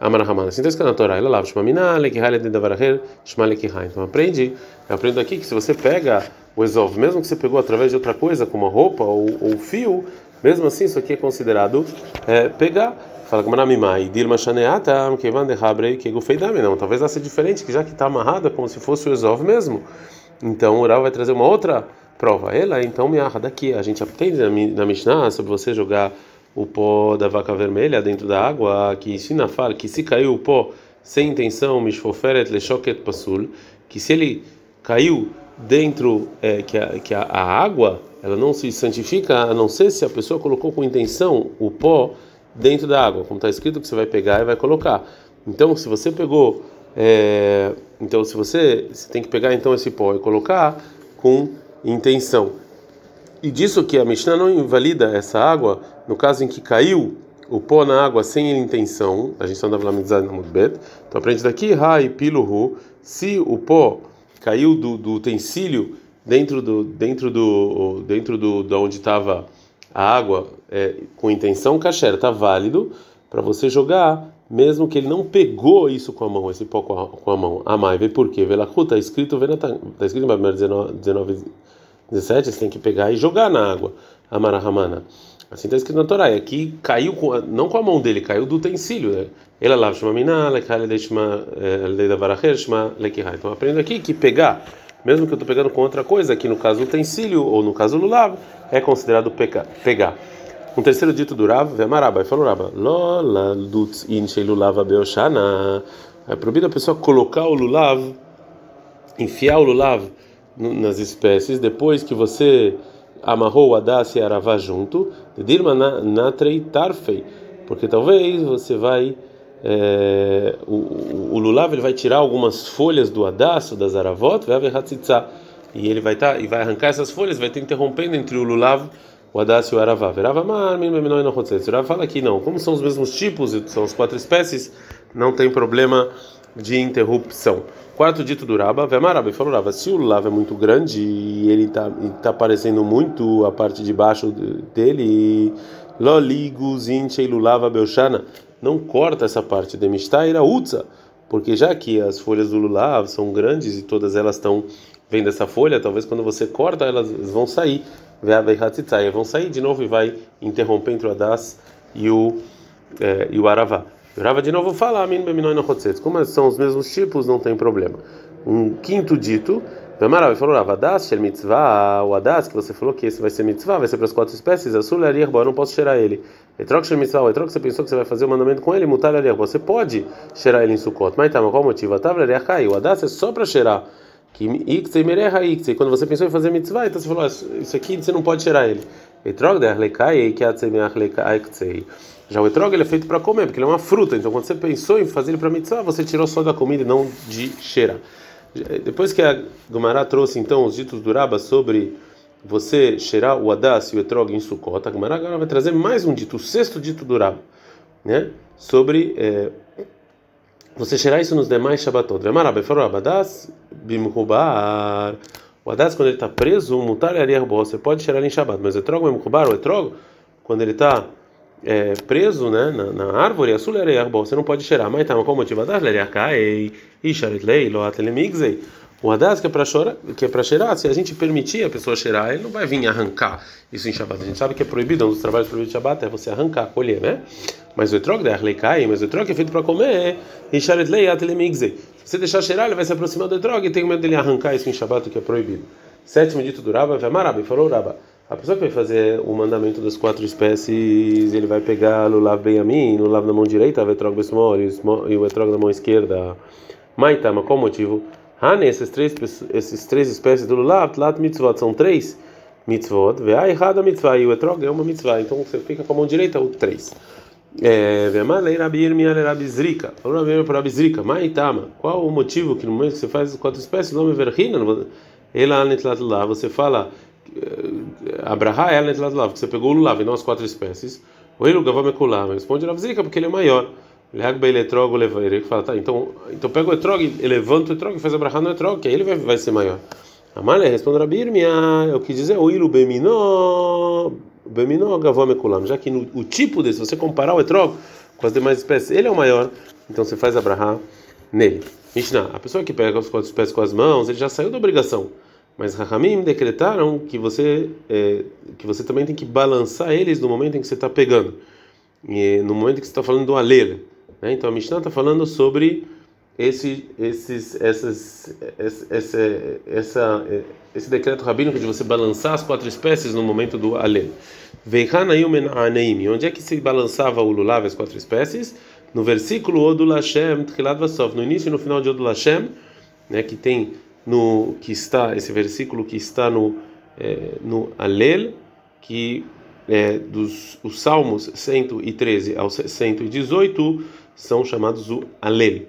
Amarahamana, 0.00 0.48
assim 0.48 0.60
está 0.60 0.68
escrito 0.68 0.86
na 0.86 0.94
Torá, 0.94 1.16
ela 1.16 1.28
lava 1.28 1.46
Shmamina, 1.46 1.98
que 2.10 2.38
de 2.38 2.50
Davaraher, 2.50 3.00
Shmalekihai. 3.24 3.86
Então 3.86 4.02
aprende, 4.02 4.52
eu 4.88 4.94
aprendo 4.94 5.18
aqui 5.18 5.38
que 5.38 5.46
se 5.46 5.54
você 5.54 5.74
pega 5.74 6.24
o 6.56 6.64
Ezov, 6.64 6.98
mesmo 6.98 7.20
que 7.20 7.26
você 7.26 7.36
pegou 7.36 7.58
através 7.58 7.90
de 7.90 7.96
outra 7.96 8.14
coisa, 8.14 8.46
como 8.46 8.66
a 8.66 8.68
roupa 8.68 9.04
ou, 9.04 9.38
ou 9.40 9.58
fio, 9.58 10.04
mesmo 10.42 10.66
assim 10.66 10.84
isso 10.84 10.98
aqui 10.98 11.14
é 11.14 11.16
considerado 11.16 11.84
é, 12.26 12.48
pegar. 12.48 12.96
Fala 13.28 13.42
que 13.42 13.50
Manamimai, 13.50 14.08
Dilma 14.08 14.38
Shaneata, 14.38 15.14
Kevan 15.20 15.46
de 15.46 15.52
Habrei, 15.52 15.98
que 15.98 16.10
Gufeidame. 16.10 16.62
Não, 16.62 16.78
talvez 16.78 17.02
ela 17.02 17.10
seja 17.10 17.22
diferente, 17.22 17.62
que 17.62 17.70
já 17.70 17.84
que 17.84 17.90
está 17.90 18.06
amarrada, 18.06 18.48
como 18.48 18.66
se 18.66 18.80
fosse 18.80 19.06
o 19.06 19.12
Ezov 19.12 19.44
mesmo. 19.44 19.82
Então 20.42 20.80
o 20.80 20.86
Rav 20.86 21.02
vai 21.02 21.10
trazer 21.10 21.32
uma 21.32 21.46
outra 21.46 21.86
prova. 22.16 22.54
Ela, 22.56 22.82
então, 22.82 23.06
me 23.06 23.20
arra 23.20 23.38
daqui. 23.38 23.74
A 23.74 23.82
gente 23.82 24.02
aprende 24.02 24.38
na 24.74 24.86
Mishnah 24.86 25.30
sobre 25.30 25.50
você 25.50 25.74
jogar 25.74 26.10
o 26.54 26.64
pó 26.64 27.18
da 27.18 27.28
vaca 27.28 27.54
vermelha 27.54 28.00
dentro 28.00 28.26
da 28.26 28.40
água, 28.40 28.96
que 28.98 29.12
ensina 29.12 29.46
fala 29.46 29.74
que 29.74 29.88
se 29.88 30.02
caiu 30.02 30.32
o 30.32 30.38
pó 30.38 30.70
sem 31.02 31.28
intenção, 31.28 31.82
mishfoferet 31.82 32.50
leshoket 32.50 33.02
pasul, 33.02 33.50
que 33.90 34.00
se 34.00 34.14
ele 34.14 34.42
caiu 34.82 35.28
dentro, 35.58 36.28
é, 36.40 36.62
que, 36.62 36.78
a, 36.78 36.98
que 36.98 37.12
a, 37.12 37.24
a, 37.24 37.42
água 37.42 38.00
ela 38.22 38.36
não 38.36 38.54
se 38.54 38.72
santifica 38.72 39.36
a 39.36 39.52
não 39.52 39.68
ser 39.68 39.90
se 39.90 40.02
a 40.02 40.08
pessoa 40.08 40.40
colocou 40.40 40.72
com 40.72 40.82
intenção 40.82 41.50
o 41.58 41.70
pó 41.70 42.14
dentro 42.58 42.86
da 42.86 43.04
água, 43.04 43.24
como 43.24 43.38
está 43.38 43.48
escrito 43.48 43.80
que 43.80 43.86
você 43.86 43.94
vai 43.94 44.06
pegar 44.06 44.40
e 44.40 44.44
vai 44.44 44.56
colocar. 44.56 45.04
Então, 45.46 45.74
se 45.76 45.88
você 45.88 46.10
pegou 46.10 46.64
é, 47.00 47.74
então, 48.00 48.24
se 48.24 48.36
você, 48.36 48.88
você 48.92 49.08
tem 49.08 49.22
que 49.22 49.28
pegar 49.28 49.54
então 49.54 49.74
esse 49.74 49.90
pó 49.90 50.14
e 50.14 50.18
colocar 50.18 50.82
com 51.16 51.48
intenção. 51.84 52.52
E 53.40 53.50
disso 53.50 53.84
que 53.84 53.98
a 53.98 54.04
Mishnah 54.04 54.36
não 54.36 54.50
invalida 54.50 55.16
essa 55.16 55.38
água, 55.38 55.80
no 56.08 56.16
caso 56.16 56.42
em 56.42 56.48
que 56.48 56.60
caiu 56.60 57.16
o 57.48 57.60
pó 57.60 57.84
na 57.84 58.04
água 58.04 58.24
sem 58.24 58.58
intenção, 58.58 59.34
a 59.38 59.46
gente 59.46 59.54
está 59.54 59.68
andando 59.68 59.84
na 59.84 60.20
no 60.20 60.32
Mudbet, 60.32 60.74
então 61.08 61.20
aprende 61.20 61.42
daqui, 61.42 61.72
Rai 61.72 62.08
Piluhu, 62.08 62.76
se 63.00 63.38
o 63.38 63.58
pó 63.58 64.00
caiu 64.40 64.74
do, 64.74 64.96
do 64.96 65.12
utensílio 65.12 65.96
dentro 66.26 66.60
do 66.60 66.84
dentro 66.84 67.30
do 67.30 68.02
dentro 68.06 68.36
do 68.36 68.66
onde 68.76 68.96
estava 68.96 69.46
a 69.98 70.16
água 70.16 70.46
é, 70.70 70.94
com 71.16 71.28
intenção 71.28 71.76
kasher 71.76 72.14
está 72.14 72.30
válido 72.30 72.92
para 73.28 73.42
você 73.42 73.68
jogar 73.68 74.32
mesmo 74.48 74.86
que 74.86 74.96
ele 74.96 75.08
não 75.08 75.24
pegou 75.24 75.90
isso 75.90 76.12
com 76.12 76.24
a 76.24 76.28
mão 76.28 76.48
esse 76.48 76.64
pó 76.64 76.82
com 76.82 77.00
a, 77.00 77.08
com 77.08 77.30
a 77.32 77.36
mão. 77.36 77.62
Amai 77.66 77.98
vê 77.98 78.08
por 78.08 78.30
quê? 78.30 78.44
Velachu 78.44 78.82
está 78.82 78.96
escrito 78.96 79.36
está 79.52 80.06
escrito 80.06 80.22
em 80.22 80.28
Babimer 80.28 80.52
19, 80.52 80.92
19 80.92 81.44
17 82.12 82.52
você 82.52 82.60
tem 82.60 82.70
que 82.70 82.78
pegar 82.78 83.10
e 83.10 83.16
jogar 83.16 83.50
na 83.50 83.72
água. 83.72 83.92
Amarahamana 84.30 85.02
assim 85.50 85.66
está 85.66 85.76
escrito 85.76 85.96
na 85.96 86.04
Torá 86.04 86.30
e 86.30 86.36
aqui 86.36 86.78
caiu 86.80 87.14
com, 87.14 87.36
não 87.40 87.68
com 87.68 87.78
a 87.78 87.82
mão 87.82 88.00
dele 88.00 88.20
caiu 88.20 88.46
do 88.46 88.54
utensílio? 88.54 89.28
Ela 89.60 89.74
lá 89.74 89.92
chama 89.92 90.12
mina 90.12 90.48
lekihai 90.48 90.84
então 93.34 93.50
aprendo 93.50 93.80
aqui 93.80 93.98
que 93.98 94.14
pegar 94.14 94.64
mesmo 95.04 95.26
que 95.26 95.32
eu 95.32 95.36
estou 95.36 95.46
pegando 95.46 95.70
com 95.70 95.80
outra 95.80 96.02
coisa, 96.02 96.36
que 96.36 96.48
no 96.48 96.56
caso 96.56 96.82
utensílio 96.82 97.44
ou 97.44 97.62
no 97.62 97.72
caso 97.72 97.96
lulav, 97.96 98.36
é 98.70 98.80
considerado 98.80 99.30
peca, 99.30 99.66
pegar. 99.82 100.16
Um 100.76 100.82
terceiro 100.82 101.12
dito 101.12 101.34
do 101.34 101.46
Rav, 101.46 101.74
Vemaraba, 101.74 102.24
falou 102.24 102.44
Raba, 102.44 102.70
Lola 102.74 103.52
lutz 103.52 104.06
inchei 104.08 104.44
lulav 104.44 104.84
beoshana. 104.84 105.82
É 106.28 106.36
proibido 106.36 106.66
a 106.66 106.70
pessoa 106.70 106.96
colocar 106.96 107.46
o 107.46 107.54
lulav, 107.54 108.14
enfiar 109.18 109.58
o 109.58 109.64
lulav 109.64 110.04
nas 110.56 110.98
espécies, 110.98 111.58
depois 111.58 112.02
que 112.02 112.14
você 112.14 112.74
amarrou 113.22 113.70
o 113.70 113.74
adas 113.74 114.14
e 114.14 114.20
aravá 114.20 114.58
junto, 114.58 115.10
dirma 115.36 115.74
natrei 115.74 116.60
tarfei, 116.60 117.24
porque 117.66 117.88
talvez 117.88 118.42
você 118.42 118.76
vai 118.76 119.16
é, 119.64 120.54
o, 120.66 121.34
o, 121.34 121.38
lulav 121.40 121.72
ele 121.72 121.82
vai 121.82 121.92
tirar 121.92 122.18
algumas 122.18 122.68
folhas 122.68 123.10
do 123.10 123.26
adaço 123.26 123.74
das 123.74 123.96
aravot, 123.96 124.46
e 125.74 125.88
ele 125.88 126.00
vai 126.00 126.16
tá, 126.16 126.38
e 126.38 126.46
vai 126.46 126.62
arrancar 126.62 126.88
essas 126.88 127.10
folhas, 127.10 127.38
vai 127.38 127.48
estar 127.48 127.60
interrompendo 127.60 128.16
entre 128.16 128.36
o 128.36 128.42
lulav, 128.42 128.88
o 129.32 129.40
adaço 129.40 129.74
e 129.74 129.78
o 129.78 129.80
aravá. 129.80 130.10
O 130.10 131.70
Rav 131.70 131.86
fala 131.86 132.06
que 132.06 132.22
não, 132.22 132.40
como 132.40 132.58
são 132.58 132.74
os 132.74 132.80
mesmos 132.80 133.14
tipos, 133.14 133.50
são 133.66 133.84
as 133.84 133.92
quatro 133.92 134.16
espécies, 134.16 134.72
não 135.14 135.32
tem 135.32 135.50
problema 135.50 136.08
de 136.56 136.78
interrupção. 136.78 137.62
Quarto 137.96 138.22
dito 138.24 138.46
do 138.46 138.56
Raba, 138.56 138.86
Vemaraba, 138.86 139.32
falou 139.32 139.52
Raba, 139.52 139.72
se 139.72 139.90
o 139.90 139.96
lulav 139.96 140.26
é 140.26 140.30
muito 140.30 140.54
grande 140.54 141.00
e 141.00 141.50
ele 141.50 141.64
está 141.64 141.90
tá 142.22 142.30
aparecendo 142.30 142.84
muito 142.84 143.44
a 143.44 143.52
parte 143.52 143.82
de 143.82 143.92
baixo 143.92 144.32
dele, 144.74 145.52
Loligos 145.98 146.88
inchei 146.88 147.26
lulava 147.26 147.68
belshana 147.68 148.24
não 148.62 148.78
corta 148.78 149.24
essa 149.24 149.42
parte 149.42 149.76
de 149.76 149.88
Mistaira 149.88 150.42
Utza, 150.42 150.84
porque 151.28 151.56
já 151.56 151.74
que 151.74 152.00
as 152.00 152.18
folhas 152.18 152.50
do 152.50 152.58
lulav 152.58 153.08
são 153.08 153.32
grandes 153.32 153.78
e 153.78 153.82
todas 153.82 154.16
elas 154.16 154.36
estão 154.36 154.64
vendo 155.10 155.28
essa 155.28 155.46
folha, 155.46 155.80
talvez 155.80 156.04
quando 156.04 156.22
você 156.22 156.46
corta 156.46 156.84
elas 156.84 157.10
vão 157.10 157.46
sair, 157.46 157.84
vão 159.12 159.24
sair 159.24 159.48
de 159.48 159.60
novo 159.60 159.82
e 159.82 159.86
vai 159.86 160.14
interromper 160.40 160.92
entre 160.92 161.06
o 161.06 161.10
Adas 161.10 161.58
e 161.94 162.10
o, 162.10 162.38
é, 163.00 163.28
e 163.30 163.38
o 163.38 163.48
Aravá. 163.48 163.84
Rava 164.20 164.42
de 164.42 164.50
novo 164.50 164.74
fala, 164.74 165.06
como 166.02 166.24
são 166.24 166.48
os 166.48 166.58
mesmos 166.58 166.92
tipos, 166.92 167.26
não 167.26 167.38
tem 167.38 167.56
problema. 167.56 167.98
Um 168.46 168.74
quinto 168.74 169.16
dito 169.16 169.62
Vemarav 170.00 170.36
falou, 170.36 170.54
Ravadas, 170.54 171.08
Shel 171.08 171.20
Mitzvah, 171.20 172.04
o 172.04 172.14
Adas, 172.14 172.46
que 172.46 172.54
você 172.54 172.72
falou 172.72 172.94
que 172.94 173.04
esse 173.06 173.20
vai 173.20 173.30
ser 173.30 173.42
Mitzvah, 173.42 173.78
vai 173.78 173.88
ser 173.88 173.96
para 173.96 174.06
as 174.06 174.12
quatro 174.12 174.32
espécies, 174.32 174.72
a 174.76 174.80
Sul 174.80 175.04
eu 175.04 175.44
não 175.44 175.52
posso 175.52 175.74
cheirar 175.74 175.96
ele. 175.96 176.22
Etrok 176.56 176.94
Mitzvah, 176.94 177.22
o 177.22 177.30
Etrok, 177.30 177.50
você 177.50 177.58
pensou 177.58 177.84
que 177.84 177.88
você 177.88 177.96
vai 177.96 178.04
fazer 178.04 178.24
o 178.24 178.28
mandamento 178.28 178.62
com 178.62 178.72
ele, 178.72 178.86
Mutar 178.86 179.12
Ariarbo, 179.16 179.44
você 179.44 179.58
pode 179.58 180.06
cheirar 180.36 180.62
ele 180.62 180.74
em 180.74 180.76
Sukkot. 180.76 181.14
Mas 181.16 181.32
tá, 181.32 181.42
mas 181.42 181.50
qual 181.50 181.64
o 181.64 181.66
motivo? 181.66 181.94
A 181.94 182.10
Ariarkai, 182.22 182.68
o 182.68 182.76
Adas 182.76 183.02
é 183.02 183.08
só 183.08 183.32
para 183.32 183.44
cheirar. 183.44 183.86
Iktsei, 184.40 185.74
quando 185.74 185.90
você 185.90 186.06
pensou 186.06 186.26
em 186.26 186.30
fazer 186.30 186.50
Mitzvah, 186.50 186.86
então 186.86 187.00
você 187.00 187.08
falou, 187.08 187.26
isso 187.26 187.76
aqui 187.76 187.96
você 187.96 188.12
não 188.12 188.22
pode 188.22 188.42
cheirar 188.42 188.68
ele. 188.68 188.82
Já 192.30 192.40
o 192.40 192.46
etrog 192.46 192.72
ele 192.72 192.82
é 192.82 192.86
feito 192.86 193.06
para 193.06 193.18
comer, 193.18 193.46
porque 193.46 193.58
ele 193.58 193.64
é 193.64 193.68
uma 193.68 193.78
fruta. 193.78 194.16
Então, 194.16 194.30
quando 194.30 194.44
você 194.44 194.54
pensou 194.54 195.00
em 195.00 195.06
fazer 195.06 195.32
ele 195.32 195.38
para 195.38 195.50
mitzvah, 195.50 195.82
você 195.82 196.04
tirou 196.04 196.26
só 196.26 196.42
da 196.42 196.52
comida 196.52 196.82
e 196.82 196.86
não 196.86 197.10
de 197.26 197.48
cheirar. 197.60 197.96
Depois 198.84 199.12
que 199.12 199.22
a 199.22 199.42
Gumará 199.70 200.04
trouxe 200.04 200.38
então 200.38 200.64
os 200.64 200.76
ditos 200.76 201.00
do 201.00 201.12
Raba 201.12 201.38
sobre 201.38 201.96
você 202.44 202.98
cheirar 202.98 203.36
o 203.36 203.50
Adas 203.50 203.92
e 203.92 203.96
o 203.96 204.00
Etrog 204.00 204.32
em 204.34 204.40
Sukkot, 204.40 204.86
a 204.86 204.90
Gumará 204.90 205.16
agora 205.16 205.36
vai 205.36 205.46
trazer 205.46 205.72
mais 205.72 206.04
um 206.04 206.14
dito, 206.14 206.36
o 206.36 206.38
sexto 206.38 206.80
dito 206.80 207.04
do 207.04 207.18
Raba, 207.18 207.38
né? 208.04 208.30
Sobre 208.56 209.14
é, 209.16 209.50
você 210.78 210.96
cheirar 210.96 211.20
isso 211.20 211.34
nos 211.34 211.48
demais 211.48 211.82
Shabbatot. 211.82 212.22
Gumará, 212.22 212.52
Befarou 212.52 212.84
Abadas, 212.84 213.50
Bimrubar. 213.70 215.16
O 215.64 215.70
Adas, 215.70 215.94
quando 215.94 216.08
ele 216.08 216.16
está 216.16 216.28
preso, 216.28 216.78
Mutar 216.78 217.14
e 217.16 217.38
você 217.40 217.76
pode 217.76 218.02
cheirar 218.02 218.24
em 218.24 218.30
Shabbat, 218.30 218.60
mas 218.62 218.76
Etrog, 218.76 219.04
o 219.06 219.54
Etrog, 219.54 219.92
quando 220.42 220.62
ele 220.62 220.70
está 220.70 221.04
é, 221.64 221.92
preso 222.06 222.48
né, 222.48 222.70
na, 222.70 222.92
na 222.92 223.12
árvore, 223.12 223.52
a 223.52 223.58
sulerearbol, 223.58 224.24
você 224.24 224.36
não 224.36 224.44
pode 224.44 224.62
cheirar. 224.62 224.88
Mas 224.88 225.06
tá, 225.06 225.14
qual 225.14 225.36
motivo? 225.36 225.66
Das 225.66 225.82
leriacai, 225.82 226.72
isharetlei, 227.02 227.68
loatelemigzei. 227.68 228.62
O 229.00 229.12
hadas 229.12 229.38
que 229.40 229.46
é 229.46 229.50
para 229.50 229.62
é 229.62 230.42
cheirar, 230.42 230.76
se 230.76 230.88
a 230.88 230.92
gente 230.92 231.14
permitir 231.14 231.64
a 231.64 231.70
pessoa 231.70 231.94
cheirar, 231.94 232.34
ele 232.34 232.42
não 232.42 232.50
vai 232.50 232.66
vir 232.66 232.84
arrancar 232.88 233.46
isso 233.72 233.88
em 233.88 233.92
Shabbat. 233.92 234.20
A 234.22 234.26
gente 234.26 234.36
sabe 234.36 234.54
que 234.54 234.62
é 234.64 234.66
proibido, 234.66 235.06
um 235.06 235.10
dos 235.10 235.20
trabalhos 235.20 235.46
proibidos 235.46 235.72
de 235.72 235.78
Shabbat 235.78 236.04
é 236.04 236.08
você 236.08 236.30
arrancar, 236.30 236.66
colher, 236.66 237.00
né? 237.00 237.22
Mas 237.76 237.92
o 237.92 237.96
etrog 237.96 238.24
da 238.24 238.32
arlecai, 238.32 238.88
mas 238.88 239.00
o 239.00 239.04
etrog 239.04 239.30
é 239.30 239.34
feito 239.36 239.52
para 239.52 239.62
comer, 239.62 240.16
isharetlei, 240.52 241.06
atelemigzei. 241.06 241.78
Se 242.04 242.10
você 242.10 242.18
deixar 242.18 242.42
cheirar, 242.42 242.66
ele 242.66 242.74
vai 242.74 242.84
se 242.84 242.92
aproximar 242.92 243.28
do 243.28 243.36
etrog 243.36 243.64
e 243.64 243.70
tem 243.70 243.84
medo 243.86 244.02
dele 244.02 244.16
arrancar 244.16 244.56
isso 244.56 244.68
em 244.68 244.72
Shabbat, 244.72 245.08
que 245.10 245.18
é 245.18 245.20
proibido. 245.20 245.62
Sétimo 246.04 246.42
dito 246.42 246.60
do 246.60 246.72
Rabba, 246.72 246.98
Vemarabi, 246.98 247.44
falou 247.44 247.66
o 247.66 247.70
Rabba. 247.70 247.94
A 248.28 248.34
pessoa 248.34 248.56
que 248.56 248.62
vai 248.62 248.70
fazer 248.72 249.20
o 249.20 249.32
mandamento 249.32 249.80
das 249.80 249.96
quatro 249.96 250.24
espécies, 250.24 251.32
ele 251.32 251.46
vai 251.46 251.60
pegar 251.60 252.08
lulav 252.08 252.44
mim, 252.64 252.96
lulav 252.96 253.24
na 253.24 253.32
mão 253.32 253.44
direita, 253.44 253.84
vetrog 253.84 254.16
besmol 254.16 254.56
e 254.60 255.16
o 255.16 255.20
vetrog 255.20 255.52
na 255.52 255.58
mão 255.58 255.70
esquerda. 255.70 256.36
Maitama, 256.96 257.44
qual 257.44 257.56
o 257.56 257.62
motivo? 257.62 258.02
Hane, 258.40 258.66
esses 258.66 258.90
três, 258.90 259.14
esses 259.52 259.84
três 259.86 260.08
espécies 260.08 260.46
do 260.46 260.54
lulav, 260.54 260.92
tlat 260.92 261.18
mitzvot, 261.18 261.58
são 261.58 261.74
três 261.74 262.18
mitzvot, 262.66 263.22
ve'a 263.22 263.48
errada 263.48 263.82
mitzvah, 263.82 264.18
e 264.18 264.26
o 264.26 264.32
etrog 264.32 264.64
é 264.64 264.70
uma 264.70 264.84
mitzvah, 264.84 265.20
então 265.20 265.38
você 265.38 265.58
fica 265.58 265.82
com 265.82 265.92
a 265.92 265.96
mão 265.96 266.06
direita, 266.06 266.40
o 266.40 266.48
três. 266.48 266.94
É, 267.60 268.10
Ve'malei 268.10 268.56
rabir 268.56 268.94
miale 268.94 269.22
rabizrika, 269.22 269.92
falou 270.02 270.44
para 270.44 270.58
rabizrika, 270.58 271.02
maitama, 271.02 271.70
qual 271.78 272.06
o 272.06 272.10
motivo 272.10 272.54
que 272.56 272.66
no 272.66 272.72
momento 272.72 272.92
que 272.92 272.98
você 272.98 273.08
faz 273.08 273.34
quatro 273.36 273.58
espécies, 273.58 273.92
nome 273.92 274.12
verhina, 274.12 274.58
ela 275.34 275.62
anetlat 275.62 275.98
lulav, 275.98 276.28
você 276.28 276.48
fala 276.48 276.90
Abraha 278.22 278.72
ela 278.72 278.92
lado 278.92 279.28
porque 279.28 279.38
você 279.38 279.46
pegou 279.46 279.70
o 279.70 279.74
lulav 279.74 280.00
e 280.00 280.04
não 280.04 280.14
as 280.14 280.22
quatro 280.22 280.44
espécies. 280.44 281.02
O 281.38 281.46
ele 281.46 281.62
gavá 281.62 281.82
mekulam, 281.82 282.30
responde 282.30 282.66
Rav 282.66 282.78
Zika 282.78 283.02
porque 283.02 283.18
ele 283.18 283.26
é 283.26 283.28
maior. 283.28 283.70
Ele 284.12 285.40
fala, 285.42 285.62
tá, 285.62 285.76
então, 285.76 286.08
então 286.32 286.48
pega 286.48 286.70
o 286.70 286.72
etrog, 286.72 287.06
levanta 287.20 287.72
o 287.72 287.76
etrog 287.76 287.96
e 287.96 288.00
faz 288.00 288.14
Abraha 288.14 288.40
no 288.40 288.50
etrog, 288.50 288.80
que 288.80 288.88
aí 288.88 288.94
ele 288.94 289.04
vai, 289.04 289.16
vai 289.16 289.38
ser 289.38 289.50
maior. 289.50 289.78
Amalé 290.34 290.68
responde 290.68 290.98
Rabi 290.98 291.20
Irmia, 291.20 291.48
eu 291.90 292.00
quis 292.00 292.16
dizer 292.16 292.38
o 292.38 292.50
ilu 292.50 292.68
beminó, 292.68 294.10
beminó 294.46 294.96
gavá 294.98 295.26
mekulam, 295.26 295.66
já 295.66 295.76
que 295.76 295.90
no, 295.90 296.06
o 296.14 296.24
tipo 296.24 296.62
desse, 296.62 296.78
se 296.78 296.86
você 296.86 296.96
comparar 296.96 297.34
o 297.34 297.40
etrog 297.40 297.74
com 298.16 298.26
as 298.26 298.32
demais 298.32 298.58
espécies, 298.58 298.92
ele 298.92 299.08
é 299.08 299.10
o 299.10 299.16
maior, 299.16 299.50
então 299.90 300.04
você 300.04 300.16
faz 300.16 300.36
Abraha 300.36 300.78
nele. 301.32 301.60
Mishnah, 301.94 302.30
a 302.32 302.38
pessoa 302.38 302.62
que 302.62 302.72
pega 302.72 302.98
as 302.98 303.08
quatro 303.08 303.26
espécies 303.26 303.52
com 303.52 303.60
as 303.60 303.72
mãos, 303.72 304.08
ele 304.08 304.18
já 304.18 304.28
saiu 304.28 304.48
da 304.48 304.58
obrigação. 304.58 305.08
Mas 305.56 305.74
Rahamim 305.74 306.22
decretaram 306.22 307.00
que 307.00 307.18
você 307.18 307.68
é, 307.90 308.24
que 308.56 308.66
você 308.66 308.84
também 308.84 309.04
tem 309.04 309.14
que 309.14 309.24
balançar 309.24 309.90
eles 309.90 310.20
no 310.20 310.28
momento 310.28 310.56
em 310.56 310.60
que 310.60 310.66
você 310.68 310.74
está 310.74 310.88
pegando, 310.88 311.34
e 312.08 312.40
no 312.44 312.54
momento 312.54 312.78
em 312.78 312.80
que 312.80 312.86
você 312.86 312.92
está 312.92 313.02
falando 313.02 313.26
do 313.26 313.34
aler. 313.34 313.84
Né? 314.20 314.32
Então 314.32 314.50
a 314.50 314.52
Mishnah 314.52 314.78
está 314.78 314.90
falando 314.90 315.26
sobre 315.26 315.86
esse, 316.38 316.88
esses, 316.98 317.60
essas, 317.60 318.36
essa, 318.88 319.18
essa, 319.66 320.26
esse 320.74 320.88
decreto 320.88 321.24
rabínico 321.24 321.58
de 321.58 321.66
você 321.66 321.82
balançar 321.82 322.34
as 322.34 322.42
quatro 322.42 322.68
espécies 322.68 323.12
no 323.12 323.22
momento 323.22 323.58
do 323.58 323.76
aler. 323.76 324.10
Onde 324.66 326.26
é 326.26 326.30
que 326.30 326.42
se 326.42 326.60
balançava 326.60 327.22
o 327.22 327.32
lulav, 327.32 327.66
as 327.66 327.74
quatro 327.74 327.98
espécies? 327.98 328.54
No 328.94 329.02
versículo 329.02 329.62
Odul 329.62 329.92
Hashem, 329.92 330.46
no 331.14 331.22
início 331.22 331.48
e 331.48 331.50
no 331.50 331.58
final 331.58 331.80
de 331.80 331.88
Odul 331.88 332.06
Hashem, 332.06 332.50
né, 333.10 333.22
que 333.22 333.36
tem 333.36 333.74
no 334.06 334.56
que 334.60 334.72
está 334.72 335.16
esse 335.16 335.32
versículo 335.32 335.84
que 335.84 335.96
está 335.96 336.30
no 336.30 336.56
é, 336.98 337.32
no 337.42 337.70
Alel 337.78 338.32
que 338.80 339.24
é, 339.68 339.98
dos 339.98 340.58
os 340.62 340.80
Salmos 340.80 341.30
113 341.34 342.36
ao 342.36 342.48
118 342.48 343.84
são 344.16 344.44
chamados 344.44 344.90
o 344.90 345.04
Alel, 345.20 345.62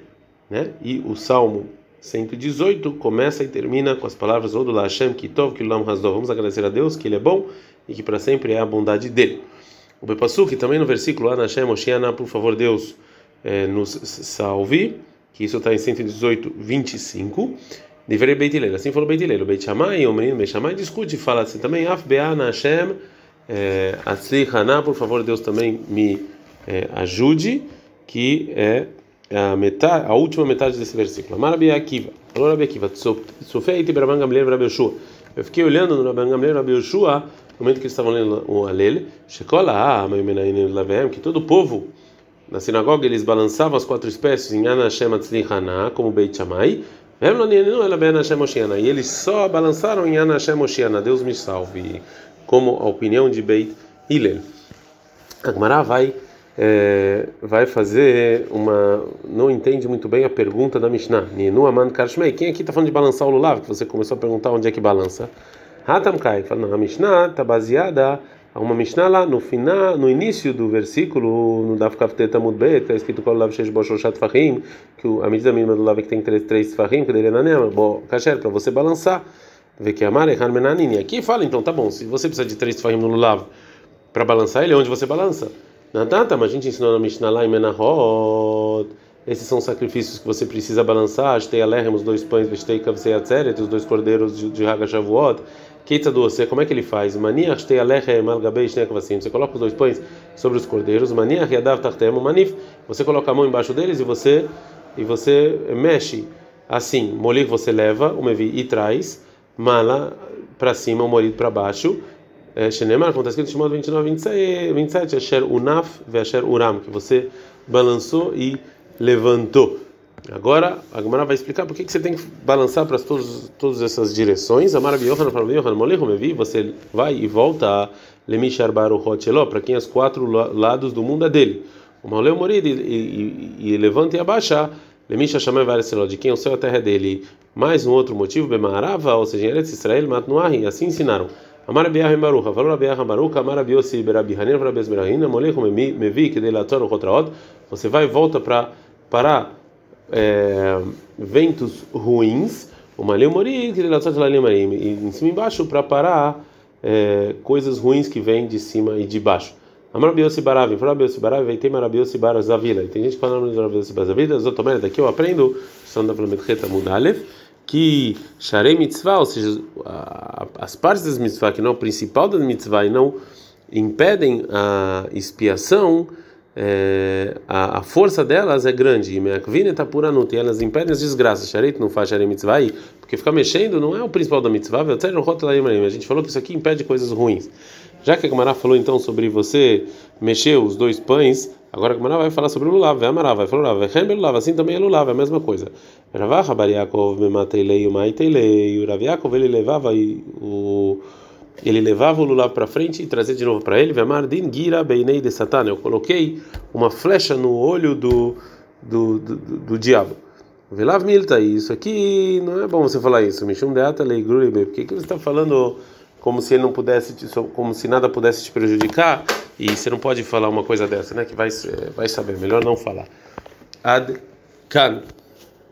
né? 0.50 0.72
E 0.82 1.04
o 1.06 1.16
Salmo 1.16 1.68
118 2.02 2.94
começa 2.94 3.44
e 3.44 3.48
termina 3.48 3.96
com 3.96 4.08
as 4.08 4.16
palavras 4.16 4.56
Odu 4.56 4.74
Hashem 4.74 5.14
Kitov 5.14 5.54
Kilam 5.54 5.88
Hazdov. 5.88 6.16
Vamos 6.16 6.30
agradecer 6.30 6.64
a 6.64 6.70
Deus 6.70 6.96
que 6.96 7.08
ele 7.08 7.16
é 7.16 7.20
bom 7.20 7.48
e 7.88 7.94
que 7.94 8.02
para 8.02 8.18
sempre 8.18 8.54
é 8.54 8.60
a 8.60 8.66
bondade 8.66 9.10
dele. 9.10 9.42
O 10.02 10.06
Bepasuk, 10.06 10.56
também 10.56 10.80
no 10.80 10.86
versículo 10.86 11.30
Anashem 11.30 11.66
Oshiana, 11.66 12.14
por 12.14 12.26
favor, 12.26 12.56
Deus, 12.56 12.96
é, 13.44 13.68
nos 13.68 13.90
salve, 13.90 14.96
que 15.34 15.44
isso 15.44 15.58
está 15.58 15.74
em 15.74 15.78
118, 15.78 16.54
25. 16.58 17.54
Deveria 18.08 18.36
Beit 18.36 18.58
assim 18.74 18.94
falou 18.94 19.08
Beit. 19.08 19.24
O 19.26 19.46
Beit 19.46 19.64
Shammai, 19.64 20.08
o 20.08 20.14
menino 20.14 20.38
Beit 20.38 20.52
Shammai, 20.52 20.74
discute 20.74 21.16
e 21.16 21.20
fala 21.20 21.42
assim 21.42 21.60
também, 21.60 21.86
Af 21.86 22.08
Be'ana 22.08 22.46
Hashem, 22.46 22.96
Atzli 24.06 24.48
Haná, 24.52 24.82
por 24.82 24.94
favor, 24.94 25.24
Deus 25.24 25.40
também 25.40 25.80
me 25.88 26.26
é, 26.68 26.88
ajude, 26.94 27.64
que 28.06 28.54
é 28.56 28.86
a, 29.32 29.56
metade, 29.56 30.06
a 30.06 30.14
última 30.14 30.46
metade 30.46 30.78
desse 30.78 30.96
versículo. 30.96 31.36
Amar 31.36 31.52
Rabi 31.52 31.72
Akiva, 31.72 32.12
falou 32.34 32.50
Rabi 32.50 32.64
Akiva, 32.64 32.90
Tsofeiti 32.90 33.92
Beraban 33.92 34.20
Gamliel 34.20 34.50
Rabi 34.50 34.66
Yoshua. 34.66 34.94
Eu 35.36 35.44
fiquei 35.44 35.64
olhando 35.64 35.96
no 35.96 36.04
Rabban 36.04 36.30
Gamliel 36.30 36.56
Rabi 36.56 36.74
Yoshua, 36.74 37.24
no 37.60 37.66
momento 37.66 37.78
que 37.78 37.84
eles 37.84 37.92
estavam 37.92 38.12
lendo 38.12 38.44
o 38.48 38.68
Alel, 38.68 39.04
Shekola 39.28 40.08
que 41.12 41.20
todo 41.20 41.38
o 41.38 41.42
povo 41.42 41.88
na 42.52 42.60
sinagoga 42.60 43.06
eles 43.06 43.24
balançavam 43.24 43.78
as 43.78 43.86
quatro 43.86 44.10
espécies 44.10 44.54
em 44.54 44.68
Ana 44.68 44.86
Hashem 44.86 45.14
Atzli 45.14 45.46
Haná, 45.48 45.92
como 45.92 46.12
Beit 46.12 46.36
Shammai, 46.36 46.84
e 47.22 48.88
eles 48.88 49.08
só 49.08 49.50
balançaram 49.50 50.08
em 50.08 50.18
Ana 50.18 50.34
Hashem 50.34 50.60
Oshiana, 50.62 51.02
Deus 51.02 51.22
me 51.22 51.36
salve, 51.36 52.02
como 52.50 52.78
a 52.82 52.88
opinião 52.88 53.30
de 53.30 53.44
Beit 53.44 53.76
Hillel. 54.10 54.40
Agmará 55.44 55.84
vai 55.84 56.16
é, 56.58 57.30
vai 57.44 57.68
fazer 57.68 58.48
uma 58.50 59.06
não 59.24 59.52
entende 59.52 59.88
muito 59.88 60.10
bem 60.10 60.26
a 60.26 60.30
pergunta 60.32 60.80
da 60.80 60.90
Mishnah. 60.90 61.28
Ninu 61.32 61.68
Aman 61.68 61.92
Karshmei, 61.92 62.32
quem 62.32 62.50
aqui 62.50 62.64
está 62.64 62.74
falando 62.74 62.88
de 62.88 62.92
balançar 62.92 63.28
o 63.28 63.32
lulav? 63.32 63.62
Que 63.62 63.68
você 63.68 63.86
começou 63.86 64.18
a 64.18 64.20
perguntar 64.20 64.50
onde 64.50 64.68
é 64.68 64.72
que 64.72 64.82
balança. 64.82 65.30
Hatam 65.86 66.18
Kai, 66.18 66.42
fala 66.42 66.62
não, 66.62 66.74
a 66.74 66.78
Mishnah 66.78 67.28
está 67.28 67.44
baseada 67.44 68.20
Há 68.52 68.60
uma 68.60 68.74
Mishnah 68.74 69.08
lá 69.08 69.26
no 69.28 69.40
final, 69.40 69.96
no 69.96 70.10
início 70.10 70.52
do 70.52 70.68
versículo, 70.70 71.68
no 71.68 71.76
Daf 71.76 71.96
Kaftet 71.98 72.36
Amud 72.36 72.58
Bet, 72.58 72.82
está 72.82 72.96
escrito 72.96 73.22
Kol 73.22 73.36
Lav 73.36 73.52
Shesh 73.52 73.70
Boshoshat 73.70 74.18
Fahim, 74.18 74.64
que 74.98 75.08
a 75.22 75.30
medida 75.30 75.54
mínima 75.54 75.76
do 75.76 75.84
Lav 75.84 76.00
é 76.00 76.02
que 76.02 76.08
tem 76.08 76.20
três, 76.20 76.44
três 76.46 76.74
Fahim, 76.74 77.06
que 77.06 77.14
dele 77.14 77.28
é 77.28 77.32
na 77.32 77.44
Nema, 77.44 77.70
Kasher, 78.10 78.40
para 78.40 78.50
você 78.50 78.72
balançar. 78.72 79.24
Han 79.80 80.50
Menanini. 80.50 80.98
Aqui 80.98 81.22
fala, 81.22 81.46
então, 81.46 81.62
tá 81.62 81.72
bom, 81.72 81.90
se 81.90 82.06
você 82.06 82.28
precisa 82.28 82.48
de 82.48 82.56
três 82.56 82.82
Fahim 82.82 82.98
no 82.98 83.08
Lulav 83.08 83.46
para 84.12 84.26
balançar 84.26 84.64
ele, 84.64 84.74
onde 84.74 84.90
você 84.90 85.06
balança? 85.06 85.52
Na 85.94 86.04
data, 86.04 86.36
mas 86.36 86.52
a 86.52 86.54
gente 86.54 86.68
ensinou 86.68 86.94
na 86.94 87.00
Mishnah 87.00 87.30
lá 87.30 87.46
em 87.46 87.48
Menahot. 87.48 88.90
Esses 89.26 89.48
são 89.48 89.62
sacrifícios 89.62 90.20
que 90.20 90.28
você 90.28 90.46
precisa 90.46 90.84
balançar. 90.84 91.36
Ashtei 91.36 91.62
Alerem, 91.62 91.94
os 91.94 92.04
dois 92.04 92.24
pães, 92.24 92.48
Vestei 92.48 92.80
Kavsei 92.80 93.14
Atzeret, 93.14 93.60
os 93.62 93.68
dois 93.68 93.86
cordeiros 93.86 94.38
de, 94.38 94.66
Haga 94.66 94.86
Shavuot. 94.86 95.42
Keita 95.86 96.12
do 96.12 96.22
você, 96.22 96.46
como 96.46 96.62
é 96.62 96.66
que 96.66 96.74
ele 96.74 96.84
faz? 96.84 97.16
Maniach 97.16 97.54
Ashtei 97.54 97.78
Shnekvasim. 98.68 99.22
Você 99.22 99.30
coloca 99.30 99.54
os 99.54 99.60
dois 99.60 99.74
pães 99.74 100.02
sobre 100.36 100.58
os 100.58 100.66
cordeiros. 100.66 101.12
Maniach 101.12 101.52
Yadav 101.52 101.82
Tartem 101.82 102.12
Manif. 102.12 102.56
Você 102.88 103.04
coloca 103.04 103.32
a 103.32 103.34
mão 103.34 103.46
embaixo 103.46 103.74
deles 103.74 104.00
e 104.00 104.04
você 104.04 104.46
e 104.98 105.04
você 105.04 105.60
mexe 105.76 106.28
assim. 106.68 107.12
Molir 107.14 107.48
você 107.48 107.72
leva, 107.72 108.14
o 108.14 108.24
mevi 108.24 108.52
e 108.54 108.64
traz. 108.64 109.24
Mala 109.60 110.18
para 110.58 110.74
cima, 110.74 111.04
o 111.04 111.08
morido 111.10 111.34
para 111.34 111.50
baixo. 111.50 112.00
Shenemar, 112.72 113.12
como 113.12 113.28
está 113.28 113.30
escrito 113.30 113.50
em 113.50 113.52
Shimon 113.52 113.70
29, 113.70 114.74
27, 114.74 115.18
Asher 115.18 115.44
Unaf 115.44 116.00
Asher 116.14 116.46
Uram, 116.46 116.80
que 116.80 116.90
você 116.90 117.28
balançou 117.68 118.34
e 118.34 118.58
levantou. 118.98 119.80
Agora, 120.32 120.80
a 120.94 121.02
Gemara 121.02 121.26
vai 121.26 121.36
explicar 121.36 121.66
por 121.66 121.76
que, 121.76 121.84
você 121.84 122.00
tem 122.00 122.16
que 122.16 122.24
balançar 122.46 122.86
para 122.86 122.98
todos, 122.98 123.52
todas 123.60 123.82
essas 123.82 124.16
direções. 124.16 124.76
Amar 124.76 124.98
Yohanan 125.02 125.30
fala, 125.30 125.52
Yohanan, 125.52 125.76
Molech 125.76 126.06
Mevi, 126.06 126.32
você 126.32 126.74
vai 126.94 127.16
e 127.16 127.28
volta 127.28 127.68
a 127.68 127.90
Lemishar 128.26 128.72
Baruchot 128.72 129.30
Eló, 129.30 129.46
para 129.46 129.60
quem 129.60 129.76
os 129.76 129.86
quatro 129.86 130.26
lados 130.26 130.94
do 130.94 131.04
mundo 131.04 131.26
é 131.26 131.30
dele. 131.30 131.66
O 132.02 132.08
Mauleu 132.08 132.36
Morid 132.36 132.66
e, 132.66 132.72
e, 132.72 133.74
e 133.74 133.78
levanta 133.78 134.16
e 134.16 134.20
abaixa, 134.20 134.70
Lemishar 135.10 135.42
Shamay 135.42 135.66
Vareseló, 135.66 136.06
de 136.06 136.18
quem 136.18 136.32
o 136.32 136.38
céu 136.38 136.52
e 136.52 136.56
a 136.56 136.58
terra 136.60 136.78
é 136.78 136.82
dele. 136.82 137.26
Mais 137.56 137.84
um 137.88 137.92
outro 137.92 138.16
motivo, 138.16 138.48
Bemarava, 138.48 139.16
ou 139.16 139.26
seja, 139.26 139.48
em 139.48 139.50
Eretz 139.50 139.74
Israel, 139.74 140.08
Matnuahi, 140.08 140.68
assim 140.68 140.86
ensinaram. 140.86 141.26
Amar 141.68 141.90
Biah 141.90 142.16
Baruch, 142.16 142.54
falou 142.54 142.78
Biah 142.78 143.04
Baruch, 143.04 143.36
Amar 143.36 143.66
Biosi 143.66 144.04
Berabi 144.04 144.36
Hanin, 144.36 144.58
Rabes 144.58 144.88
Berahina, 144.88 145.28
Molech 145.28 145.58
Mevi, 145.58 146.30
que 146.30 146.40
delator 146.40 146.86
Rotraot, 146.86 147.32
você 147.72 147.90
vai 147.90 148.04
e 148.04 148.08
volta 148.08 148.40
para 148.40 148.72
parar 149.10 149.60
é, 150.12 150.80
ventos 151.18 151.84
ruins, 151.92 152.70
o 152.96 153.04
Maleu 153.04 153.32
Mori, 153.32 153.74
que 153.74 153.82
e 153.82 154.90
em 155.08 155.12
cima 155.12 155.30
e 155.30 155.32
embaixo 155.32 155.66
para 155.66 155.82
parar 155.82 156.46
é, 156.84 157.34
coisas 157.42 157.80
ruins 157.80 158.08
que 158.08 158.20
vêm 158.20 158.46
de 158.46 158.60
cima 158.60 159.00
e 159.00 159.08
de 159.08 159.20
baixo. 159.20 159.56
Amar 159.92 160.14
Baravi, 160.44 160.78
fala 160.78 160.94
Biosi 160.94 161.20
Baravi, 161.20 161.46
vai 161.46 161.58
ter 161.58 161.70
Marabiosi 161.72 162.18
Barazavila. 162.20 162.84
Tem 162.84 163.04
gente 163.04 163.16
que 163.16 163.20
fala 163.20 163.40
nome 163.40 163.50
de 163.50 163.56
Marabiosi 163.56 163.92
Barazavila, 163.92 164.40
Zotomera, 164.40 164.78
daqui 164.78 165.02
eu 165.02 165.08
aprendo, 165.08 165.58
são 165.84 166.06
da 166.06 166.14
Flametreta 166.14 166.68
Mudalev, 166.68 167.26
que 167.66 168.16
Sharei 168.38 168.78
Mitzvah, 168.78 169.18
ou 169.18 169.26
seja, 169.26 169.60
as 170.60 170.76
partes 170.76 171.04
das 171.04 171.18
mitzvah 171.18 171.52
que 171.52 171.60
não 171.60 171.72
é 171.72 171.74
o 171.74 171.76
principal 171.76 172.28
das 172.28 172.42
mitzvah 172.42 172.86
e 172.86 172.90
não 172.92 173.16
impedem 173.72 174.46
a 174.52 175.08
expiação, 175.12 176.08
é, 176.56 177.38
a, 177.48 177.80
a, 177.80 177.82
força 177.82 178.24
delas 178.24 178.66
é 178.68 178.72
grande. 178.72 179.16
E 179.16 179.20
Meakvine 179.20 179.70
está 179.70 179.86
pura 179.86 180.12
e 180.32 180.36
elas 180.36 180.62
impedem 180.62 180.92
as 180.92 181.00
desgraças. 181.00 181.50
Sharet 181.50 181.80
não 181.80 181.90
faz 181.90 182.10
Sharei 182.10 182.28
Mitzvah, 182.28 182.60
porque 183.00 183.18
ficar 183.18 183.32
mexendo 183.32 183.80
não 183.80 183.96
é 183.96 184.04
o 184.04 184.10
principal 184.10 184.42
da 184.42 184.50
mitzvah. 184.50 184.82
A 184.82 185.90
gente 185.90 186.06
falou 186.06 186.22
que 186.22 186.30
isso 186.30 186.38
aqui 186.38 186.54
impede 186.54 186.84
coisas 186.84 187.12
ruins. 187.12 187.50
Já 188.04 188.16
que 188.16 188.26
a 188.26 188.30
Gamara 188.30 188.54
falou 188.54 188.78
então 188.78 188.98
sobre 188.98 189.30
você 189.30 189.86
mexer 190.22 190.58
os 190.58 190.76
dois 190.76 191.00
pães, 191.00 191.52
agora 191.72 191.94
a 191.94 191.98
Gamara 191.98 192.18
vai 192.18 192.32
falar 192.32 192.50
sobre 192.50 192.70
o 192.70 192.72
lulav. 192.72 193.04
Amará 193.04 193.34
vai 193.34 193.48
falar 193.48 193.74
lulav. 193.74 194.38
Assim 194.38 194.54
também 194.54 194.76
é 194.76 194.80
lulav, 194.80 195.10
é 195.10 195.12
a 195.12 195.16
mesma 195.16 195.40
coisa. 195.40 195.68
Ravach 196.14 196.54
Bariakov 196.56 197.20
Memateilei, 197.20 197.88
Maiteilei. 197.90 198.84
O 198.84 198.88
Raviakov 198.88 199.36
ele 199.36 199.48
levava 199.48 199.92
o 199.94 201.00
ele 201.66 201.82
levava 201.82 202.22
o 202.22 202.24
lulav 202.24 202.54
para 202.54 202.66
frente 202.66 203.04
e 203.04 203.06
trazia 203.06 203.36
de 203.36 203.44
novo 203.44 203.64
para 203.64 203.80
ele. 203.80 203.92
Vemar 203.92 204.28
din 204.28 204.50
gira 204.52 204.84
beinei 204.84 205.20
de 205.20 205.30
Satan. 205.30 205.66
Eu 205.66 205.78
coloquei 205.78 206.42
uma 206.74 206.90
flecha 206.90 207.36
no 207.36 207.54
olho 207.54 207.96
do 207.96 208.36
do, 208.82 209.20
do, 209.20 209.36
do, 209.36 209.58
do 209.58 209.78
diabo. 209.78 210.16
Velav 210.72 211.04
milta. 211.04 211.40
Isso 211.40 211.74
aqui 211.74 212.42
não 212.46 212.64
é 212.64 212.68
bom 212.68 212.82
você 212.82 213.00
falar 213.00 213.24
isso. 213.24 213.46
Mishum 213.46 213.74
deata 213.74 214.04
leigrui. 214.04 214.52
Por 214.52 214.68
que 214.68 214.86
que 214.86 214.94
você 214.94 215.02
está 215.02 215.20
falando 215.20 215.78
como 216.30 216.44
se 216.44 216.54
ele 216.54 216.62
não 216.62 216.72
pudesse, 216.72 217.16
como 217.56 217.74
se 217.74 217.88
nada 217.88 218.08
pudesse 218.08 218.44
te 218.44 218.52
prejudicar? 218.52 219.26
E 219.58 219.76
você 219.76 219.90
não 219.90 219.98
pode 219.98 220.24
falar 220.24 220.48
uma 220.48 220.64
coisa 220.64 220.88
dessa, 220.88 221.16
né? 221.16 221.26
Que 221.26 221.36
vai 221.36 221.50
vai 221.96 222.08
saber. 222.08 222.38
Melhor 222.38 222.64
não 222.64 222.78
falar. 222.78 223.08
Ad 223.84 224.16
kan. 224.70 225.02